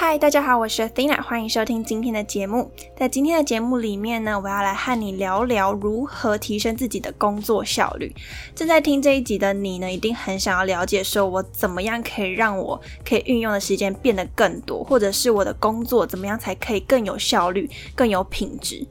[0.00, 2.70] 嗨，大家好，我是 Athena，欢迎收听今天的节目。
[2.96, 8.14] 在今天的节目里面呢，我要来和你聊聊如何提升自己的工作效率。
[8.54, 18.86] 正在听这一集的你呢，一定很想要了解，说我怎么样可以让我可以运用的时间变得更多，或者是我的工作怎么样才可以更有效率、更有品质。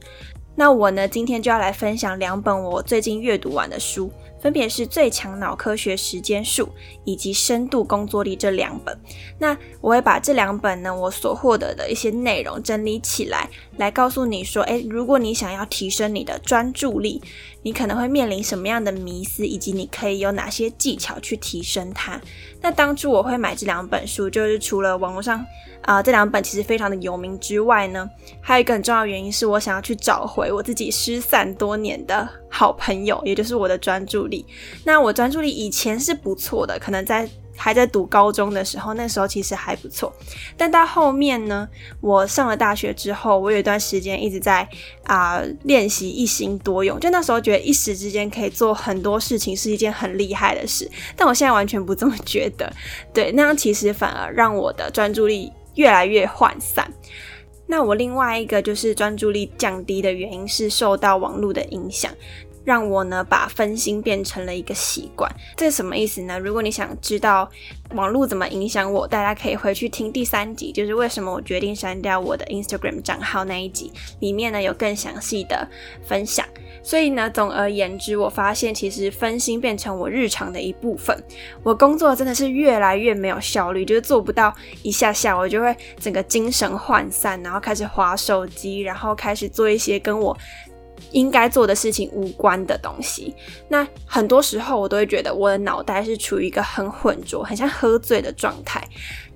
[0.56, 4.12] 那我呢，今天就要来分享两本我最近阅读完的书。
[4.40, 6.68] 分别是最强脑科学时间术
[7.04, 8.98] 以及深度工作力这两本。
[9.38, 17.20] 那我会把这两本呢，我所获得的一些内容整理起来，来告诉你说，诶，如果你想要提升你的专注力，
[17.62, 22.20] 你可能会面临什么样的迷思，以及你可以有哪些技巧去提升它。
[22.60, 25.44] 那当初我会买这两本书，就是除了网络上
[25.82, 28.08] 啊这两本其实非常的有名之外呢，
[28.40, 34.46] 还有一个很重要的原因是我想要去找回我自己失散多年的好朋友，也就是我的专注力。
[34.84, 37.28] 那我专注力以前是不错的，可能在。
[37.60, 40.14] 还在读高中的时候，那时候其实还不错。
[40.56, 41.68] 但到后面呢，
[42.00, 44.66] 我上了大学之后，我有一段时间一直在
[45.02, 47.00] 啊练习一心多用。
[47.00, 52.72] 就那时候觉得一时之间可以做很多事情是一件很厉害的事，但我现在完全不这么觉得。
[53.12, 56.88] 对，那样其实反而让我的专注力越来越涣散。
[57.66, 62.10] 那我另外一个就是专注力降低的原因是受到网络的影响。
[62.68, 66.38] 让我呢把分心变成了一个习惯，这是什么意思呢？
[66.38, 67.50] 如果你想知道
[67.94, 75.66] 网络怎么影响我，大家可以回去听第三集，就是为什么我决定删掉我的 Instagram 账号那一集，里面呢有更详细的
[76.04, 76.44] 分享。
[76.82, 81.16] 所以呢，总而言之，我发现其实分心变成我日常的一部分，
[81.62, 90.36] 我工作真的是越来越没有效率，就是做不到一下下，我就会整个精神涣散，然后开始划手机，然后开始做一些跟我。
[91.12, 93.34] 应该做的事情无关的东西，
[93.68, 98.86] 那很多时候我都会觉得我的脑袋是处于一个很浑浊、很像喝醉的状态。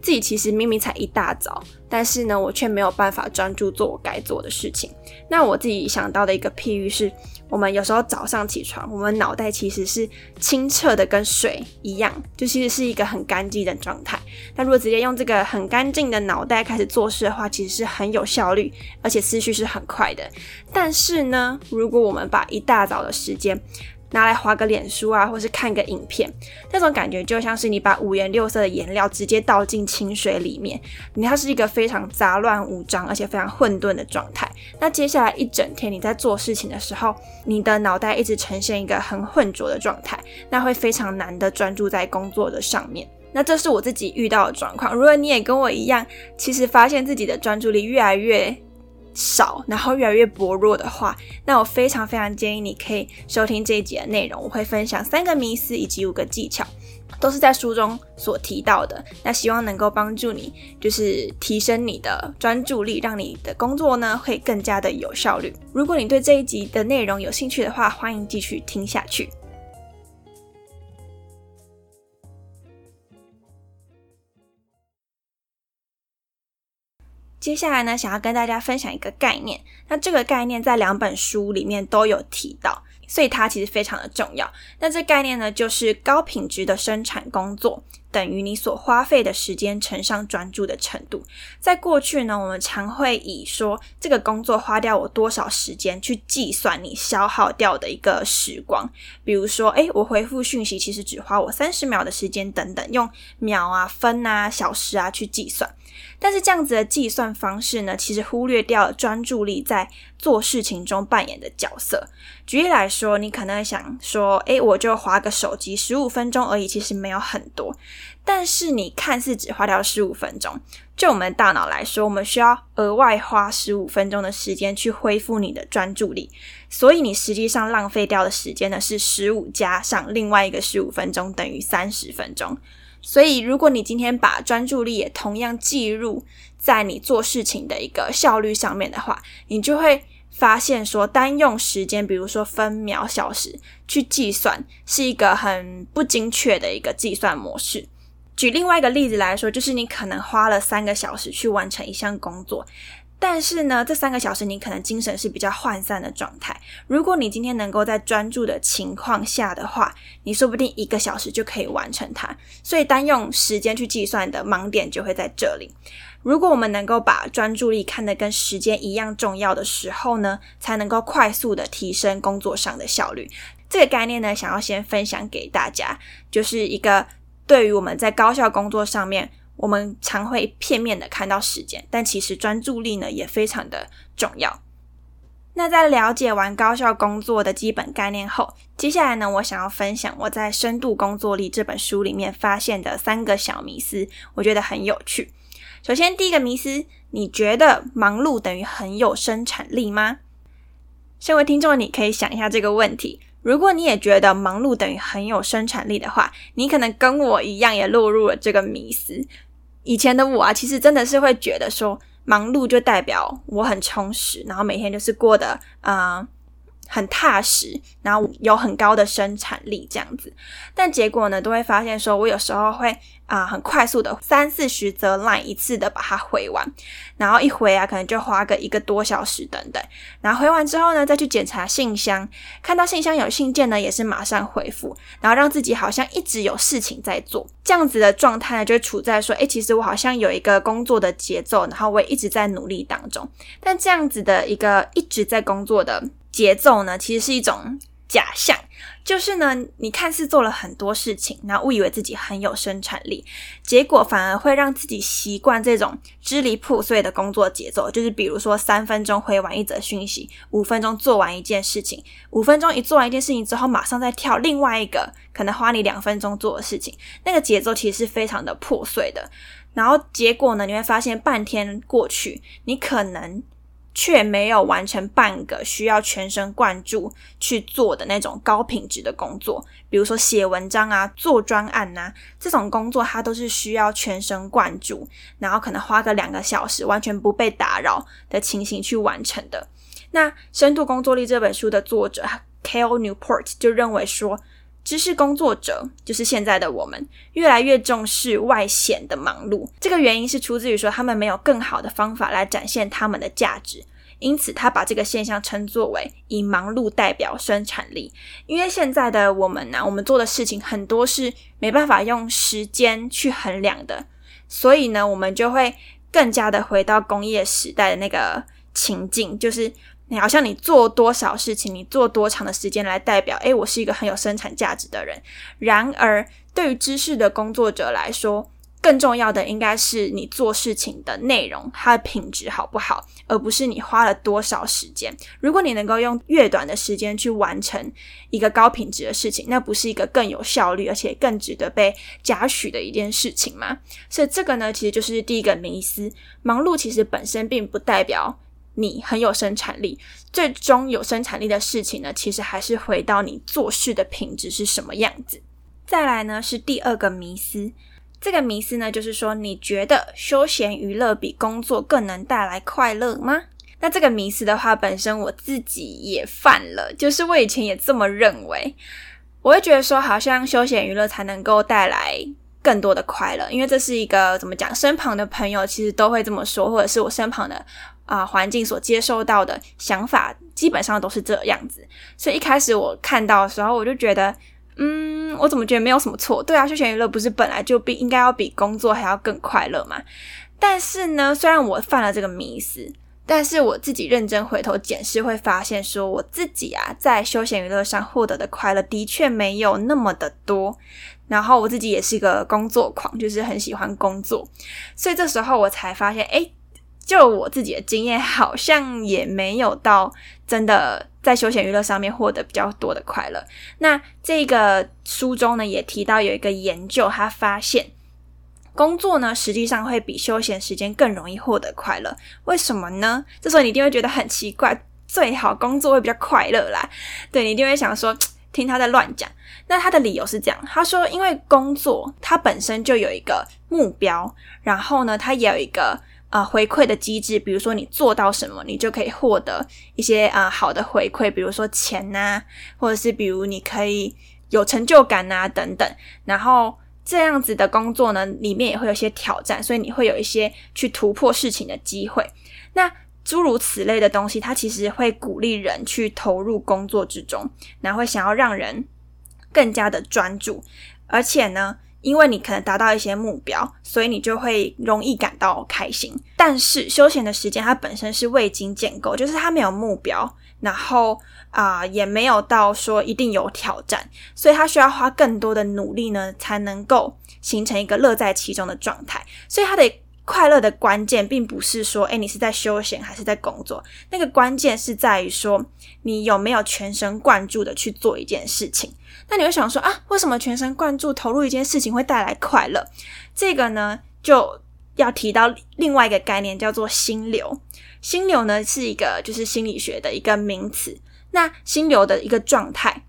[0.03, 4.91] 自己其实明明才一大早，但是呢，我却没有办法专注做我该做的事情。
[5.31, 7.11] 那我自己想到的一个譬喻是。
[7.49, 10.09] 我们有时候早上起床，我们脑袋其实是
[10.41, 14.19] 清澈的，跟水一样，就其实是一个很干净的状态。
[14.57, 18.73] 那如果直接用这个很干净的脑袋开始做事的话，其实是很有效率，
[19.03, 20.27] 而且思绪是很快的。
[20.73, 23.63] 但是呢，如果我们把一大早的时间，
[24.13, 26.33] 拿来划个脸书啊，或是看个影片，
[26.73, 30.81] 那种感觉就像是你把五颜六色的颜料直接倒进清水里面，
[31.15, 34.49] 你它是一个非常杂乱无章，而且非常混沌的状态。
[34.81, 37.15] 那接下来一整天你在做事情的时候，
[37.45, 40.19] 你的脑袋一直呈现一个很浑浊的状态，
[40.51, 43.09] 那会非常难的专注在工作的上面。
[43.33, 44.95] 那这是我自己遇到的状况。
[44.95, 46.05] 如果你也跟我一样，
[46.37, 48.55] 其实发现自己的专注力越来越。
[49.15, 54.43] 少，然后越来越薄弱的话，那我非常非常建议你可以收听这一集的内容。
[54.43, 56.67] 我会分享三个迷思以及五个技巧，
[57.21, 59.05] 都是在书中所提到的。
[59.23, 65.53] 那希望能够帮助你，就是提升你的专注力，让你的工作呢会更加的有效率。
[65.73, 69.29] 如果你对这一集的内容有兴趣的话，欢迎继续听下去。
[77.43, 79.61] 接下来呢，想要跟大家分享一个概念。
[79.89, 84.49] 那这个概念在两本书里面都有提到，所以它其实非常的重要。
[84.79, 87.83] 那这概念呢，就是高品质的生产工作
[88.13, 91.25] 等于你所花费的时间乘上专注的程度。
[91.59, 98.89] 在过去呢，我们常会以说这个工作花掉我多少时间去计算你消耗掉的一个时光。
[99.25, 103.11] 比如说，诶，我回复讯息其实只花我三十秒的时间等等，用
[103.41, 105.69] 秒啊、分啊、小时啊去计算。
[106.19, 109.89] 但是这样子的计算方式呢，其实忽略掉了专注力在
[110.19, 112.09] 做事情中扮演的角色。
[112.47, 117.77] 举例来说，你可能想说，诶，我就划个手机十五分钟而已，其实没有很多。
[118.25, 120.61] 但是你看似只花掉十五分钟，
[120.97, 126.31] 就我们大脑来说，我们需要额外花十五分钟的时间去恢复你的专注力。
[126.69, 132.57] 所以你实际上浪费掉的时间呢，是十五加上另外一个十五分钟，等于三十分钟。
[133.03, 136.25] 所以，如果你今天把专注力也同样计入
[136.57, 143.59] 在你做事情的一个效率上面的话，你就会发现说，单用时间，比如说分秒、小时
[143.89, 147.87] 去计算，是一个很不精确的一个计算模式。
[148.35, 152.65] 举另外一个例子来说，就是你可能花了三个小时去完成一项工作。
[153.23, 156.61] 但是呢，这三个小时你可能精神是比较涣散的状态。
[156.89, 162.37] 如果你今天能够在专注的情况下的话，你说不定一个小时就可以完成它。
[162.65, 165.73] 所以单用时间去计算的盲点就会在这里。
[166.25, 173.31] 如果我们能够把专注力看得跟时间一样重要的时候呢，才能够快速的提升工作上的效率。
[173.71, 175.97] 这个概念呢，想要先分享给大家，
[176.29, 177.07] 就是一个
[177.47, 179.31] 对于我们在高效工作上面。
[179.57, 184.63] 我们常会片面的看到时间，但其实专注力呢也非常的重要。
[185.55, 195.31] 那在了解完高效工作的基本概念后，接下来呢，我想要分享我在《深度工作力》这本书里面发现的三个小迷思，我觉得很有趣。
[195.83, 200.21] 首先，第一个迷思，你觉得忙碌等于很有生产力吗？
[201.21, 203.21] 身为听众，你可以想一下这个问题。
[203.43, 209.21] 如果你也觉得忙碌等于很有生产力的话，你可能跟我一样也落入了这个迷思。
[209.83, 211.99] 以前的我啊，其实真的是会觉得说。
[212.25, 216.25] 忙碌就代表我很充实，然后每天就是过得啊
[216.93, 220.33] 很踏实，然后有很高的生产力这样子。
[220.75, 222.97] 但结果呢，都会发现说我有时候会。
[223.27, 226.71] 啊，很快速的三四十则来一次的把它回完，
[227.17, 229.83] 然后一回啊，可能就花个一个多小时等等。
[230.21, 232.29] 然后回完之后呢，再去检查信箱，
[232.61, 243.27] 看到信箱有信件呢，也是马上回复，然后让自己好像一直有事情在做，这样子的状态呢，就处在说，诶，其实我好像有一个工作的节奏，然后我也一直在努力当中。
[243.61, 248.59] 但这样子的一个一直在工作的节奏呢，其实是一种假象。
[249.05, 253.25] 就是呢，你看似做了很多事情，然后误以为自己很有生产力，
[253.61, 257.91] 结果反而会让自己习惯这种支离破碎的工作节奏。
[257.91, 269.29] 就是比如说，三分钟回完一则讯息，五分钟做完一件事情，五分钟一做完一件事情之后，马上再跳另外一个可能花你两分钟做的事情，那个节奏其实是非常的破碎的。
[269.75, 273.43] 然后结果呢，你会发现半天过去，你可能。
[273.95, 285.07] 却没有完成半个需要全神贯注去做的那种高品质的工作，比如说写文章啊、做专案呐，这种工作它都是需要全神贯注，
[285.39, 289.69] 然后可能花个两个小时，完全不被打扰的情形去完成的。
[290.13, 292.25] 那《深度工作力》这本书的作者
[292.63, 294.41] Kale Newport 就认为说。
[294.85, 299.69] 知识工作者就是现在的我们，越来越重视外显的忙碌。
[299.79, 303.85] 这个原因是出自于说，他们没有更好的方法来展现他们的价值，
[304.19, 308.13] 因此他把这个现象称作为以忙碌代表生产力。
[308.47, 314.07] 因为现在的我们呢，我们做的事情很多是没办法用时间去衡量的，
[314.49, 315.77] 所以呢，我们就会
[316.11, 318.43] 更加的回到工业时代的那个
[318.75, 319.73] 情境，就是。
[320.13, 325.19] 你好像你做多少事情，你做多长的时间来代表，诶，我是一个很有生产价值的人。
[325.59, 328.51] 然而，对于知识的工作者来说，
[328.83, 335.17] 更重要的应该是你做事情的内容，它的品质好不好，而不是你花了多少时间。
[335.41, 337.91] 如果你能够用越短的时间去完成
[338.29, 343.79] 一个高品质的事情，那不是一个更有效率，而且更值得被嘉许的一件事情吗？
[344.11, 346.13] 所以，这个呢，其实就是第一个迷思：
[346.43, 348.39] 忙碌其实本身并不代表。
[348.75, 349.99] 你很有生产力，
[350.33, 355.43] 最终有生产力的事情呢，其实还是回到你做事的品质是什么样子。
[355.87, 357.71] 再来呢，是第二个迷思，
[358.21, 363.43] 这个迷思呢，就是说你觉得休闲娱乐比工作更能带来快乐吗？
[363.81, 368.75] 那这个迷思的话，本身我自己也犯了，就是我以前也这么认为，
[369.43, 372.17] 我会觉得说，好像休闲娱乐才能够带来
[372.63, 377.67] 更多的快乐，因为这是一个怎么讲，身旁的朋友其实都会这么说，或者是我身旁的。
[378.05, 384.35] 啊，环境所接受到的想法基本上都是这样子，所以一开始我看到的时候，我就觉得，
[384.77, 386.43] 嗯，我怎么觉得没有什么错？
[386.43, 390.01] 对啊，休闲娱乐不是本来就比应该要比工作还要更快乐吗？
[390.59, 392.93] 但是呢，虽然我犯了这个迷思，
[393.25, 400.77] 但是我自己认真回头检视，会发现说，我自己啊，在休闲娱乐上获得的快乐的确没有那么的多。
[401.29, 404.47] 然后我自己也是一个工作狂，就是很喜欢工作，
[404.95, 406.51] 所以这时候我才发现，哎。
[407.05, 410.13] 就我自己的经验，好像也没有到
[410.47, 413.45] 真的在休闲娱乐上面获得比较多的快乐。
[413.79, 417.91] 那这个书中呢，也提到有一个研究，他发现
[418.75, 422.17] 工作呢，实际上会比休闲时间更容易获得快乐。
[422.45, 423.25] 为什么呢？
[423.41, 426.89] 这时候你一定会觉得很奇怪，最好工作会比较快乐啦。
[427.33, 428.17] 对你一定会想说，
[428.53, 429.29] 听他在乱讲。
[429.67, 434.33] 那他的理由是这样，他说，因为工作它本身就有一个目标，
[434.63, 436.01] 然后呢，它也有一个。
[436.33, 442.43] 啊，回馈的机制，比如说你做到什么，你就可以获得一些啊好的回馈，比如说钱呐，
[442.79, 444.17] 或者是比如你可以
[444.49, 445.87] 有成就感呐等等。
[446.25, 446.75] 然后
[447.05, 452.27] 这样子的工作呢，里面也会有一些挑战，所以你会有一些去突破事情的机会。
[452.73, 452.91] 那
[453.23, 457.47] 诸如此类的东西，它其实会鼓励人去投入工作之中，
[457.83, 458.89] 然后会想要让人
[459.53, 460.65] 更加的专注，
[461.09, 461.77] 而且呢。
[462.03, 466.15] 因为你可能达到一些目标，所以你就会容易感到开心。
[466.37, 471.19] 但是休闲的时间它本身是未经建构，就是它没有目标，然后
[471.51, 479.25] 啊也没有到说一定有挑战，所以他需要花更多的努力呢，才能够形成一个乐在其中的状态。
[479.49, 479.91] 所以他的
[480.25, 483.83] 快乐的关键，并不是说，哎，你是在休闲还是在工作？
[484.11, 485.65] 那个关键是在于说，
[486.03, 488.93] 你有没有全神贯注的去做一件事情。
[489.29, 492.87] 那你会想说啊，为什么全神贯注投入一件事情会带来快乐？
[493.35, 494.61] 这个呢，就
[494.97, 497.61] 要提到另外一个概念，叫做心流。
[498.01, 501.01] 心流呢，是一个就是心理学的一个名词。
[501.31, 503.05] 那心流的一个状态。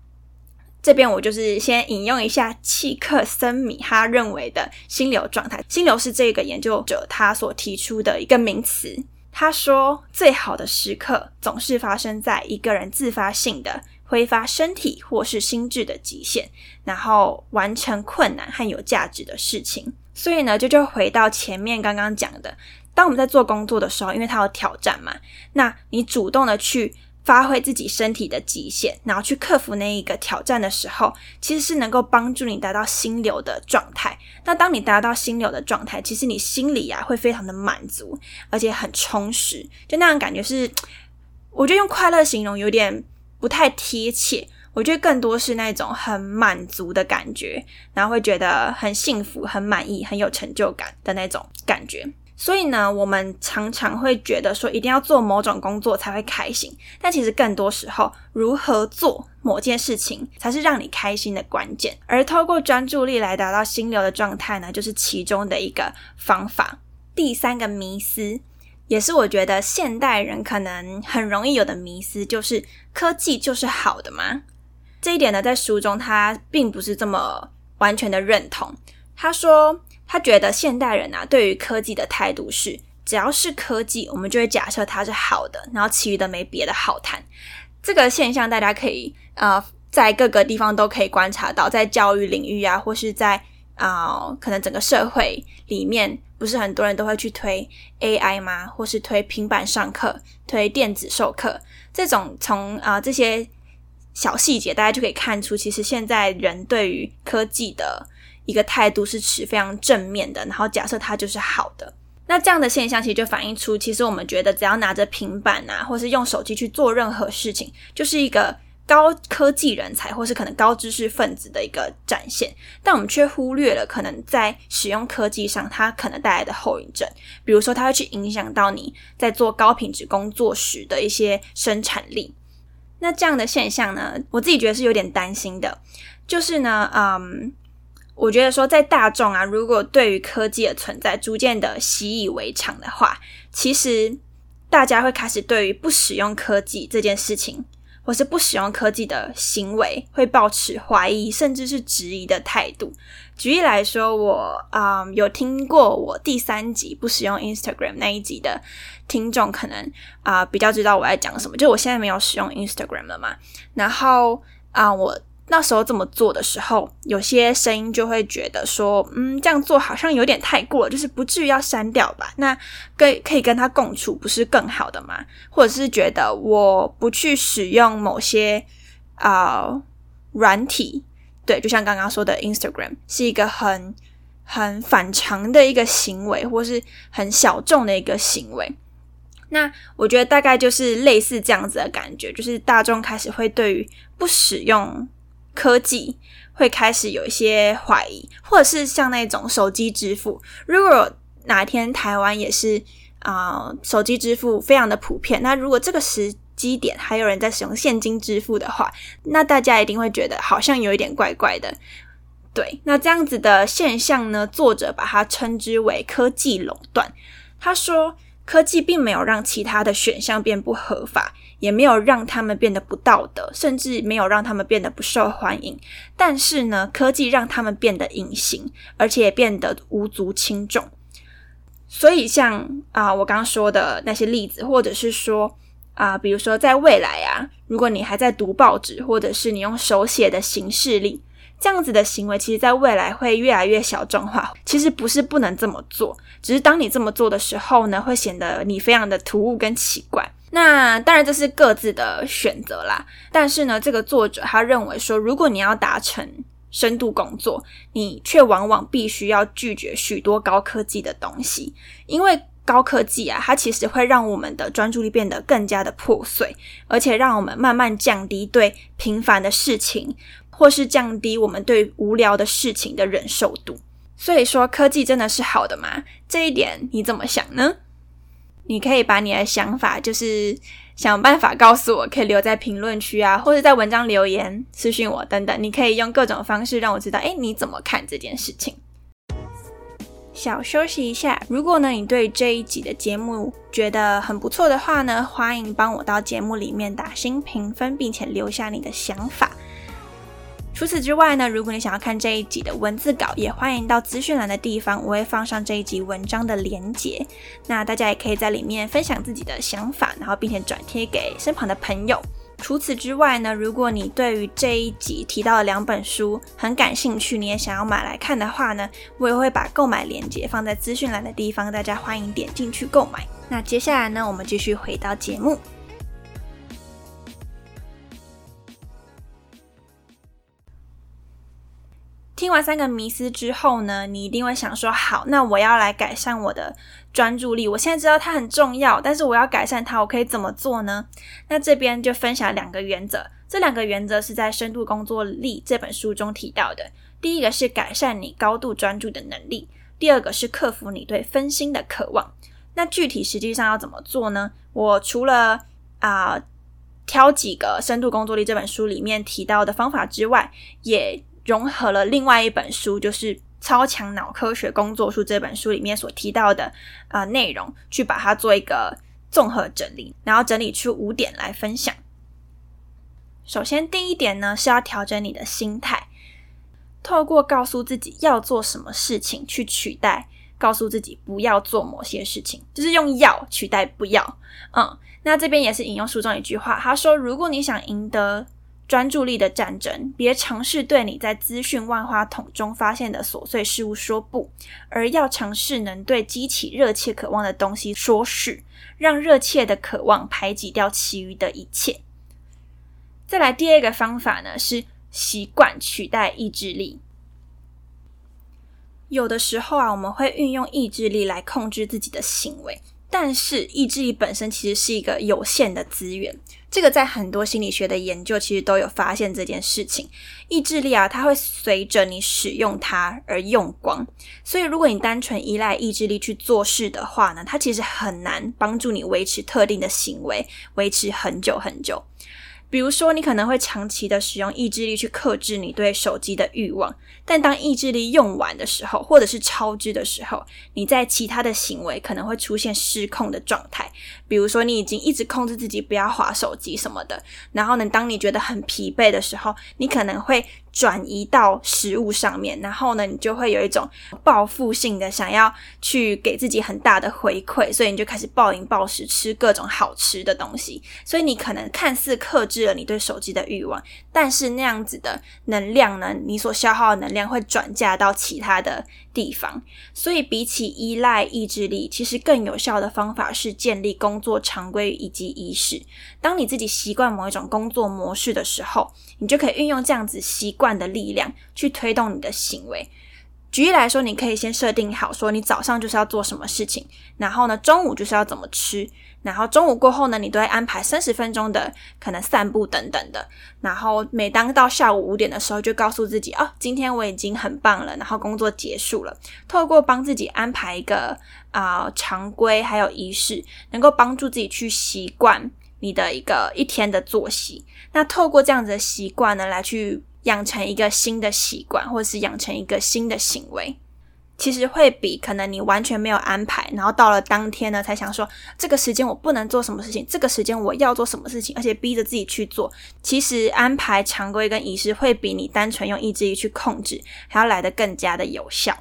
[0.80, 5.64] 这边我就是先引用一下契克森米他认为的心流状态。
[5.66, 9.02] 心流是这个研究者他所提出的一个名词。
[9.36, 16.48] 他说，最好的时刻总是发生在一个人自发性的挥发身体或是心智的极限，
[16.84, 19.92] 然后完成困难和有价值的事情。
[20.14, 22.56] 所以呢，就就回到前面刚刚讲的，
[22.94, 25.12] 当我们在做工作的时候，因为它有挑战嘛，
[25.54, 26.94] 那你主动的去。
[27.24, 34.18] 发挥自己身体的极限，然后去克服那一个挑战的时候，其实是能够帮助你达到心流的状态。
[34.44, 38.18] 那当你达到心流的状态，其实你心里啊会非常的满足，
[38.50, 39.66] 而且很充实。
[39.88, 40.70] 就那样感觉是，
[41.50, 43.02] 我觉得用快乐形容有点
[43.40, 44.46] 不太贴切。
[44.74, 47.64] 我觉得更多是那种很满足的感觉，
[47.94, 52.04] 然后会觉得很幸福、很满意、很有成就感的那种感觉。
[52.36, 56.76] 所以呢，我们常常会觉得说，一定要做某种工作才会开心。
[57.00, 61.96] 但其实更多时候，如何做某件事情才是让你开心的关键。
[62.06, 66.80] 而透过专注力来达到心流的状态呢，就是其中的一个方法。
[67.14, 68.40] 第三个迷思，
[68.88, 74.42] 也是我觉得现代人可能很容易有的迷思，就是科技就是好的吗？
[75.00, 78.74] 这一点呢，在书中他并不是这么完全的认同。
[79.14, 79.80] 他说。
[80.06, 87.22] 他觉得现代人啊，对于科技的态度是，只要是科技，我们就会假设它是好的，然后其余的没别的好谈。
[87.82, 93.42] 这个现象大家可以呃，在各个地方都可以观察到，在教育领域啊，或是在
[93.74, 97.68] 啊，可能整个社会里面，不是很多人都会去推
[98.00, 98.66] AI 吗？
[98.66, 101.60] 或是推平板上课、推电子授课
[101.92, 103.46] 这种，从啊这些
[104.12, 108.06] 小细节，大家就可以看出，其实现在人对于科技的。
[108.46, 111.92] 一个态度是持非常正面的，然后假设它就是好的，
[112.26, 118.54] 那这样的现象其实就反映出，其实我们觉得只要拿着平板啊，或是用手机去做任何事情，就是一个
[118.86, 127.08] 高科技人才或是可能高知识分子的一个展现，但我们却忽略了可能在使用科技上它可能带来的后遗症，
[127.46, 132.34] 比如说它会去影响到你在做高品质工作时的一些生产力。
[132.98, 135.78] 那这样的现象呢，我自己觉得是有点担心的，
[136.26, 137.54] 就是呢，嗯。
[138.14, 143.18] 我觉得说，在大众啊，如果对于科技的存在逐渐的习以为常的话，
[143.52, 144.16] 其实
[144.70, 147.64] 大家会开始对于不使用科技这件事情，
[148.04, 152.92] 或是不使用科技的行为，会抱持怀疑甚至是质疑的态度。
[153.36, 158.62] 举例来说，我啊有听过我第三集不使用 Instagram 那一集的
[159.08, 159.92] 听众，可能
[160.22, 161.56] 啊比较知道我在讲什么。
[161.56, 163.34] 就我现在没有使用 Instagram 了嘛，
[163.74, 164.40] 然后
[164.70, 165.20] 啊我。
[165.48, 172.32] 那时候这么做的时候，有些声音就会觉得说，嗯，这样做好像有点太过，就是不至于要删掉吧？
[172.36, 172.56] 那
[172.96, 175.22] 跟可以跟他共处，不是更好的吗？
[175.50, 178.64] 或者是觉得我不去使用某些
[179.16, 179.82] 啊
[180.32, 181.04] 软体，
[181.44, 183.94] 对，就像刚刚说的，Instagram 是一个很
[184.44, 188.72] 很反常的一个行为，或是很小众的一个行为。
[189.50, 195.06] 那我觉得大概就是类似这样子的感觉，就是大众开始会对于不使用。
[195.54, 196.16] 科技
[196.52, 201.10] 会开始有一些怀疑，或者是像那种手机支付，如果
[201.44, 202.82] 哪天台湾也是
[203.20, 208.92] 啊手机支付非常的普遍，那如果这个时机点还有人在使用现金支付的话，
[209.24, 211.74] 那大家一定会觉得好像有一点怪怪的。
[212.52, 217.12] 对，那这样子的现象呢，作者把它称之为科技垄断。
[217.58, 221.34] 他说，科技并没有让其他的选项变不合法。
[221.60, 225.78] 也没有让他们变得不道德，甚至没有让他们变得不受欢迎。
[226.14, 230.86] 但是呢，科技让他们变得隐形，而且变得无足轻重。
[231.88, 235.56] 所以，像啊，我刚刚说的那些例子，或者是说
[235.94, 241.22] 啊，比如说在未来啊，如果你还在读报纸，或者是你用手写的形式力，
[241.58, 244.52] 这样子的行为，其实在未来会越来越小众化。
[244.66, 250.30] 其实不是不能这么做，只是当你这么做的时候呢，会显得你非常的突兀跟奇怪。
[250.50, 256.28] 那当然这是各自的选择啦，但是呢，这个作者他认为说，如果你要达成
[256.70, 261.72] 深度工作，你却往往必须要拒绝许多高科技的东西，
[262.04, 266.54] 因为高科技啊，它其实会让我们的专注力变得更加的破碎，
[266.88, 270.14] 而且让我们慢慢降低对平凡的事情，
[270.50, 273.78] 或是降低我们对无聊的事情的忍受度。
[274.16, 276.04] 所以说，科技真的是好的吗？
[276.28, 277.76] 这一点你怎么想呢？
[278.66, 280.56] 你可以把你的想法，就是
[280.96, 285.62] 想办法告诉我，可以留在评论区啊，或者在文章留言、私信我等等。
[285.62, 288.76] 你可以用各种方式让我知道，哎，你怎么看这件事情？
[290.32, 291.40] 小休息一下。
[291.48, 299.50] 如果呢，你对这一集的节目觉得很不错的话呢，欢迎帮我到节目里面打新评分，并且留下你的想法。
[300.74, 307.24] 除此之外呢，如果你想要看这一集的文字稿，也欢迎到资讯栏的地方，我会放上这一集文章的连结。
[307.68, 312.20] 那大家也可以在里面分享自己的想法，然后并且转贴给身旁的朋友。
[312.58, 318.88] 除此之外呢，如果你对于这一集提到的两本书很感兴趣，你也想要买来看的话呢，
[319.18, 323.24] 我也会把购买链接放在资讯栏的地方，大家欢迎点进去购买。
[323.48, 325.56] 那接下来呢，我们继续回到节目。
[332.44, 336.76] 听完三个迷思之后呢，你一定会想说：好，那我要来改善我的
[337.10, 337.66] 专注力。
[337.66, 341.06] 我现在知道它很重要，但是我要改善它，我可以怎么做呢？
[341.48, 346.90] 那这边就分享两个原则，这两个原则是在《深度工作力》这本书中提到的。
[347.22, 349.66] 第一个是改善你高度专注的能力，
[349.98, 352.34] 第二个是克服你对分心的渴望。
[352.74, 354.52] 那具体实际上要怎么做呢？
[354.74, 355.64] 我除了
[356.00, 356.38] 啊
[357.06, 366.72] 挑几个《深度工作力》这本书里面提到的方法之外，也融合了另外一本书，就是《超强脑科学工作术》这本书里面所提到的
[367.08, 368.96] 啊内容，去把它做一个
[369.30, 371.94] 综合整理，然后整理出五点来分享。
[373.44, 376.08] 首先，第一点呢是要调整你的心态，
[377.02, 384.38] 透过告诉自己要做什么事情，去取代告诉自己不要做某些事情，就是用要取代不要。
[384.72, 388.46] 嗯，那这边也是引用书中一句话，他说：“如果你想赢得。”
[388.86, 394.50] 专注力的战争，别尝试对你在资讯万花筒中发现的琐碎事物说不，
[394.90, 398.62] 而要尝试能对激起热切渴望的东西说是，
[398.98, 402.00] 让热切的渴望排挤掉其余的一切。
[403.26, 407.00] 再来第二个方法呢，是习惯取代意志力。
[409.08, 412.80] 有的时候啊，我们会运用意志力来控制自己的行为。
[413.16, 416.36] 但是意志力本身其实是一个有限的资源，
[416.68, 420.08] 这个在很多心理学的研究其实都有发现这件事情。
[420.48, 424.04] 意志力啊，它会随着你使用它而用光，
[424.42, 432.02] 所以如果你单纯依赖意志力去做事的话呢，它其实很难帮助你维持特定的行为，维持很久很久。
[432.74, 436.92] 比如说，你可能会长期的使用意志力去克制你对手机的欲望，
[437.24, 443.88] 但当意志力用完的时候，或者是超支的时候，你在其他的行为可能会出现失控的状态。
[444.34, 450.44] 比如说，你已经一直控制自己不要划手机什么的，然后呢，当你觉得很疲惫的时候，你可能会。
[450.74, 453.88] 转移到食物上面，然后呢，你就会有一种
[454.24, 460.82] 报复性的想要去给自己很大的回馈，所以你就开始暴饮暴食，吃各种好吃的东西。
[461.04, 463.80] 所以你可能看似克制了你对手机的欲望，
[464.12, 469.62] 但是那样子的能量呢，你所消耗的能量会转嫁到其他的地方。
[469.92, 475.82] 所以比起依赖意志力，其实更有效的方法是建立工做常规以及仪式。
[476.22, 480.54] 当你自己习惯某一种工作模式的时候，你就可以运用这样子习。
[480.56, 482.88] 惯的力量去推动你的行为。
[483.54, 486.84] 举例来说，你可以先设定好，说你早上就是要做什么事情，
[487.18, 488.84] 然后呢，中午就是要怎么吃，
[489.22, 493.24] 然后中午过后呢，你都会安排三十分钟的可能散步等等的。
[493.60, 499.16] 然后每当到下午五点的时候，就告诉自己，哦，今天我已经很棒了，然后工作结束了。
[499.46, 501.16] 透过帮自己安排一个
[501.52, 507.64] 啊常规还有仪式，能够帮助自己去习惯你的一个一天的作息。
[507.92, 510.02] 那透过这样子的习惯呢，来去。
[510.24, 513.76] 养成一个新的习惯，或者是养成一个新的行为，
[514.36, 522.72] 其实会比可能你完全没有安排，然后到了当天呢才想说这个时间我不能做什么事情，这个时间我要做什么事情，而且逼着自己去做。
[523.02, 528.76] 其实安排常规跟仪式会比你单纯用意志力去控制还要来得更加的有效。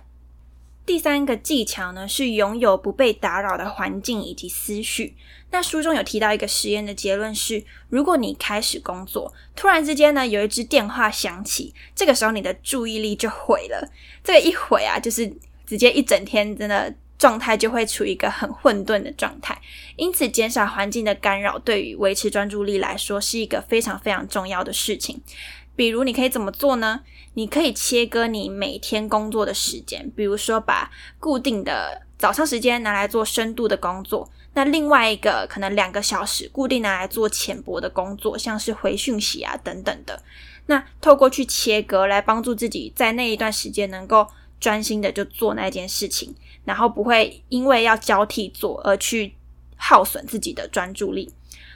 [0.85, 5.15] 第三个技巧呢，是拥有不被打扰的环境以及思绪。
[5.53, 13.87] 那书中有提到一个实验的结论是：如果你开始工作，突然之间呢有一只电话响起，这个时候你的注意力就毁了。
[14.23, 15.31] 这个一毁啊，就是
[15.67, 19.55] 直接一整天真的状态就会处于一个很混沌的状态。
[19.95, 25.21] 因此，减少环境的干扰，对于维持专注力来说，是一个非常非常重要的事情。
[25.75, 27.01] 比如，你可以怎么做呢？
[27.35, 30.89] 你可以切割你每天工作的时间，比如说把
[31.19, 40.21] 固定的早上时间拿来做深度的工作，那另外一个可能两个小时固定拿来做浅薄的工作，像是回讯息啊等等的。
[40.67, 44.27] 那透过去切割来帮助自己在那一段时间能够
[44.59, 46.33] 专心的就做那件事情，
[46.65, 49.33] 然后不会因为要交替做而去
[49.75, 51.31] 耗损自己的专注力。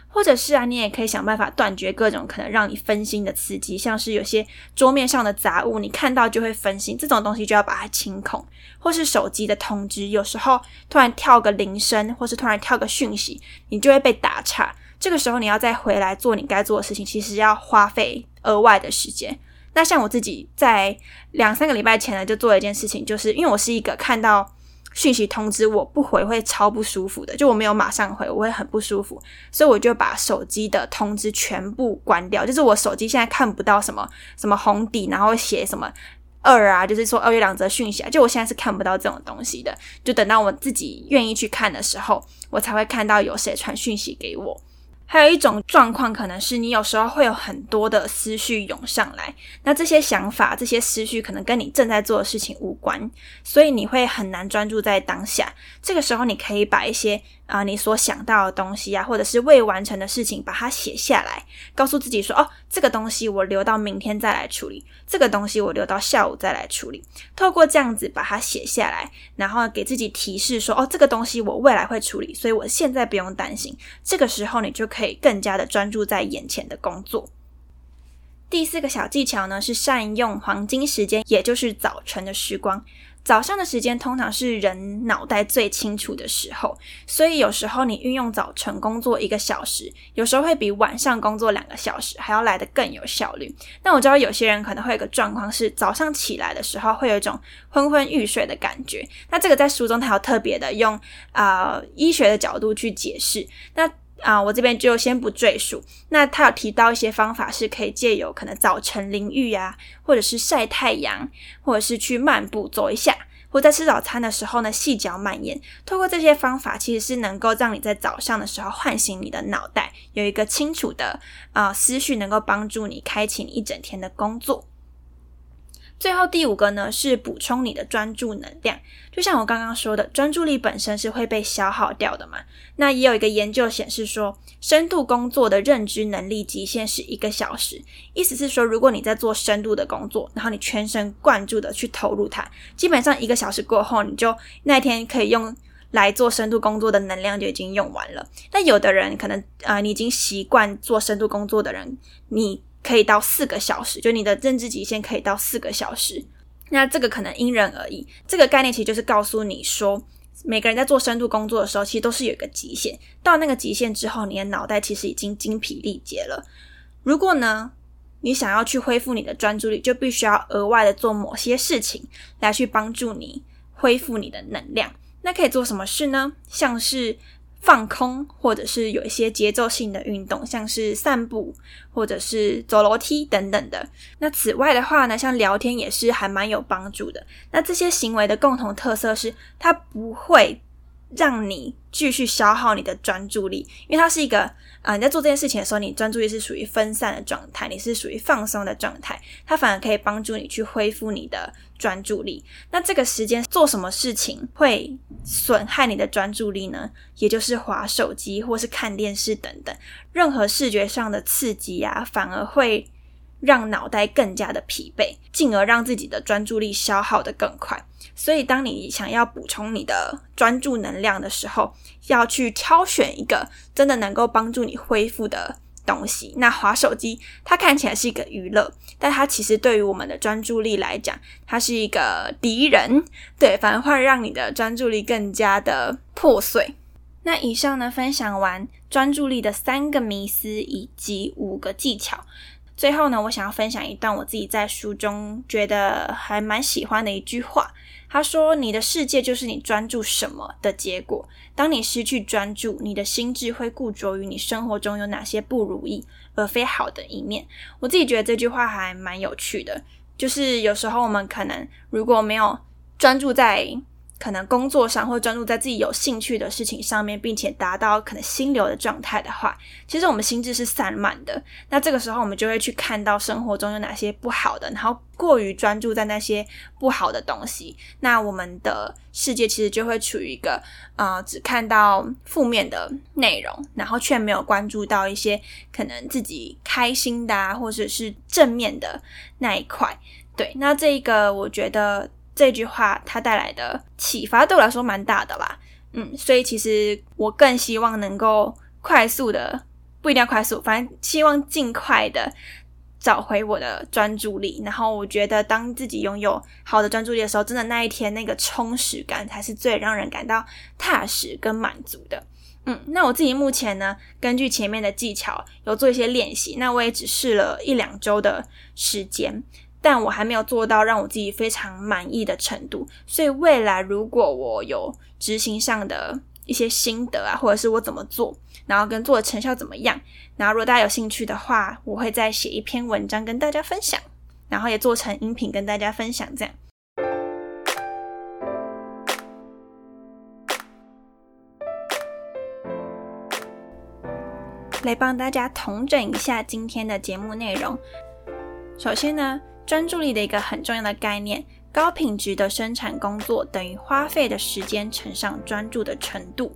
[0.10, 8.44] 或者是啊，你也可以想办法断绝各种可能让你分心的刺激，像是有些桌面上的杂物，你看到就会分心，这种东西就要把它清空。
[8.80, 14.74] 或是手机的通知，有时候突然跳个铃声，或是突然跳个讯息，你就会被打岔。
[15.00, 19.38] 这个时候你要再回来做你该做的事情，其实要花费额外的时间。
[19.74, 20.98] 那像我自己在
[21.32, 24.52] 两三个礼拜前呢，就做了一件事情，就是因为我是一个看到。
[24.98, 32.44] 讯息通知我不回会超不舒服的，就我没有马上回，我会很不舒服，所以我就把手机的通知全部关掉。
[32.44, 35.88] 就是我手机现在看不到什么什么红底，然后写什么
[36.42, 39.78] 二啊，就是说二月两则讯息啊，就我现在是看不到这种东西的。
[40.04, 44.60] 就等到我自己愿意去看的时候，我才会看到有谁传讯息给我。
[45.10, 53.10] 还有一种状况，可能是你有时候会有很多的思绪涌上来，那这些想法、这些思绪可能跟你正在做的事情无关，
[53.42, 55.54] 所以你会很难专注在当下。
[55.82, 67.02] 这个时候，你可以把一些啊你所想到的东西啊，或者是未完成的事情，把它写下来，告诉自己说：“哦，这个东西我留到明天再来处理，这个东西我留到下午再来处理。”
[67.38, 74.98] 透过这样子把它写下来，然后给自己提示说：“哦，这个东西我未来会处理，所以我现在不用担心。”这个时候，你就可。
[74.98, 77.30] 可以更加的专注在眼前的工作。
[78.50, 82.84] 第四个小技巧呢，是善用黄金时间，也就是早晨的时光。
[83.28, 93.54] 早上的时间通常是人脑袋最清楚的时候，所以有时候你运用早晨工作一个小时，有时候会比晚上工作两个小时还要来得更有效率。
[93.84, 97.38] 那我知道有些人可能会有个状况是，早上起来的时候会有一种
[97.68, 99.06] 昏昏欲睡的感觉。
[99.30, 100.98] 那这个在书中它有特别的用
[101.34, 103.46] 啊医学的角度去解释。
[103.76, 105.84] 那啊，我这边就先不赘述。
[106.10, 111.30] 那他有提到一些方法，是可以借由可能早晨淋浴啊，或者是晒太阳，
[111.62, 113.16] 或者是去漫步走一下，
[113.50, 115.62] 或在吃早餐的时候呢细嚼慢咽。
[115.86, 121.20] 透过这些方法，其实是能够让你在早上的时候唤醒你的脑袋，有一个清楚的
[121.54, 124.66] 啊思绪，能够帮助你开启你一整天的工作。
[126.00, 128.80] 最后第五个呢，是补充你的专注能量。
[129.12, 132.38] 就像我刚刚说的，专注力本身是会被消耗掉的嘛。
[132.76, 137.82] 那也有一个研究显示说，深度工作的认知能力极限是一个小时。
[138.14, 145.56] 意思是说，如果你在做深度的工作，然后你全神贯注的去投入它，基本上一个小时过后，你就那天可以用
[145.90, 148.28] 来做深度工作的能量就已经用完了。
[148.52, 151.98] 那有的人可能啊，你已经习惯做深度工作的人，
[152.30, 152.62] 你。
[152.88, 156.24] 可以到四个小时，就你的认知极限可以到四个小时。
[156.70, 158.08] 那这个可能因人而异。
[158.26, 160.02] 这个概念其实就是告诉你说，
[160.46, 162.98] 每个人在做深度工作的时候，其实都是有一个极限。
[163.22, 166.48] 到那个极限之后，你的脑袋其实已经精疲力竭了。
[167.04, 167.72] 如果呢，
[168.22, 172.08] 你想要去恢复你的专注力，就必须要额外的做某些事情
[172.40, 174.94] 来去帮助你恢复你的能量。
[175.24, 176.32] 那可以做什么事呢？
[176.48, 177.18] 像是。
[177.60, 181.54] 放空，或者是有一些节奏性的运动，像是散步，
[181.92, 183.88] 或者是走楼梯等等的。
[184.20, 187.26] 那此外的话呢，像聊天也是还蛮有帮助的。
[187.52, 190.62] 那这些行为的共同特色是，它不会
[191.16, 194.52] 让你继续消耗你的专注力，因为它是一个。
[194.84, 202.42] 啊，你在做这件事情的时候，你专注力是属于分散的状态，你是属于放松的状态，它反而可以帮助你去恢复你的专注力。
[202.72, 206.90] 那这个时间做什么事情会损害你的专注力呢？
[207.18, 209.76] 也就是划手机或是看电视等等，
[210.14, 212.90] 任何视觉上的刺激啊，反而会。
[213.40, 217.86] 让脑袋更加的疲惫，进而让自己的专注力消耗的更快。
[218.16, 221.74] 所以，当你想要补充你的专注能量的时候，
[222.08, 226.34] 要去挑选一个真的能够帮助你恢复的东西。
[226.38, 233.04] 那滑手机，它看起来是一个娱乐，但它其实对于我们的专注力来讲，它是一个敌人。
[233.38, 236.74] 对，反而会让你的专注力更加的破碎。
[237.24, 242.24] 那以上呢，分享完专注力的三个迷思以及五个技巧。
[242.78, 247.74] 最后呢，我想要分享一段我自己在书中觉得还蛮喜欢的一句话。
[248.10, 251.28] 他说：“你的世界就是你专注什么的结果。
[251.54, 257.46] 当你失去专注，你的心智会固着于你生活中有哪些不如意，而非好的一面。”
[257.82, 259.84] 我自己觉得这句话还蛮有趣的。
[260.18, 262.58] 就是有时候我们可能如果没有
[262.98, 263.68] 专注在
[264.20, 271.42] 可能工作上或专注在自己有兴趣的事情上面，并且达到可能心流的状态的话，其实我们心智是散漫的。
[271.70, 276.46] 那这个时候，我们就会去看到生活中有哪些不好的，然后过于专注在那些
[276.80, 280.62] 不好的东西，那我们的世界其实就会处于一个
[280.96, 285.40] 呃，只看到负面的内容，然后却没有关注到一些
[285.72, 289.00] 可能自己开心的啊，或者是正面的
[289.38, 289.96] 那一块。
[290.36, 292.10] 对，那这一个我觉得。
[292.38, 295.58] 这句话它带来的启发对我来说蛮大的啦，
[295.94, 299.64] 嗯，所以其实我更希望能够快速的，
[300.04, 302.32] 不一定要快速，反正希望尽快的
[303.00, 304.62] 找回我的专注力。
[304.64, 310.46] 然后我觉得，当自己拥有好的专注力的时候，真的那一天那个充实感才是最让人感到
[310.78, 312.24] 踏实跟满足的。
[312.68, 319.42] 嗯，那我自己目前呢，根据前面的技巧有做一些练习，那我也只试了一两周的时间。
[319.90, 329.98] 但我还没有做到让我自己非常满意的程度，所以未来如果我有执行上的一些心得啊，或者是我怎么做，然后跟做的成效怎么样，
[330.36, 333.98] 然后如果大家有兴趣的话，我会再写一篇文章跟大家分享，
[334.50, 336.54] 然后也做成音频跟大家分享，这样
[344.84, 347.80] 来帮大家统整一下今天的节目内容。
[348.78, 349.40] 首先呢。
[349.68, 356.56] 专注力的一个很重要的概念，高品质的生产工作等于花费的时间乘上专注的程度。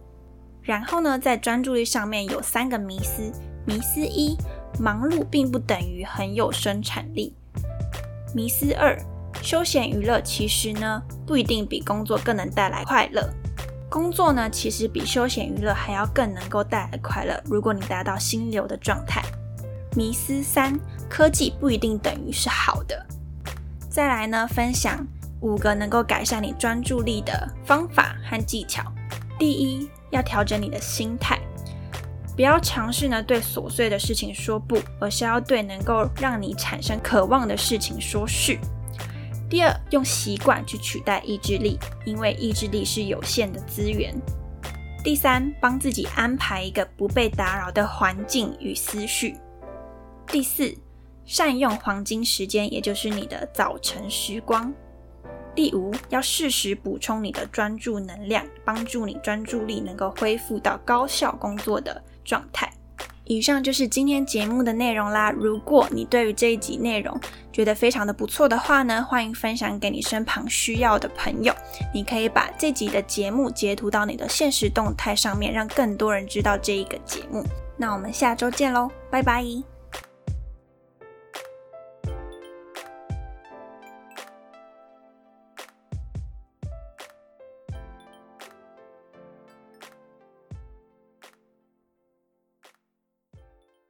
[0.62, 3.30] 然后呢，在专注力上面有三个迷思：
[3.66, 4.38] 迷思一，
[4.80, 7.34] 忙碌并不等于很有生产力；
[8.34, 8.98] 迷思二，
[9.44, 13.30] 休闲娱乐其实呢不一定比工作更能带来快乐。
[13.90, 19.22] 工作呢其实比休闲娱乐还要更能够带来快乐，如果你达到心流的状态。
[19.96, 23.06] 迷思三：科技不一定等于是好的。
[23.90, 25.06] 再来呢，分享
[25.42, 28.84] 五个能够改善你专注力的方法和技巧。
[29.38, 31.40] 第一，要调整你的心态，
[32.36, 38.58] 不要尝试呢对琐碎的事情说不，而是要对能够让你产生渴望的事情说是。
[39.50, 44.16] 第二，用习惯去取代意志力，因为意志力是有限的资源。
[45.04, 49.36] 第三，帮自己安排一个不被打扰的环境与思绪。
[50.32, 50.74] 第四，
[51.26, 54.74] 善用黄金时间，也就是你的早晨时光。
[55.54, 62.72] 第五，要适时补充你的专注能量，帮助你专注力能够恢复到高效工作的状态。
[63.26, 65.30] 以上就是今天节目的内容啦。
[65.32, 67.18] 如果你对于这一集内容
[67.52, 71.54] 觉得非常的不错的话呢，欢迎分享给你身旁需要的朋友。
[71.94, 77.46] 你可以把这集的节目截图到你的现实动态上面，让更多人知道这一个节目。
[77.78, 79.71] 那我们下周见喽，拜拜。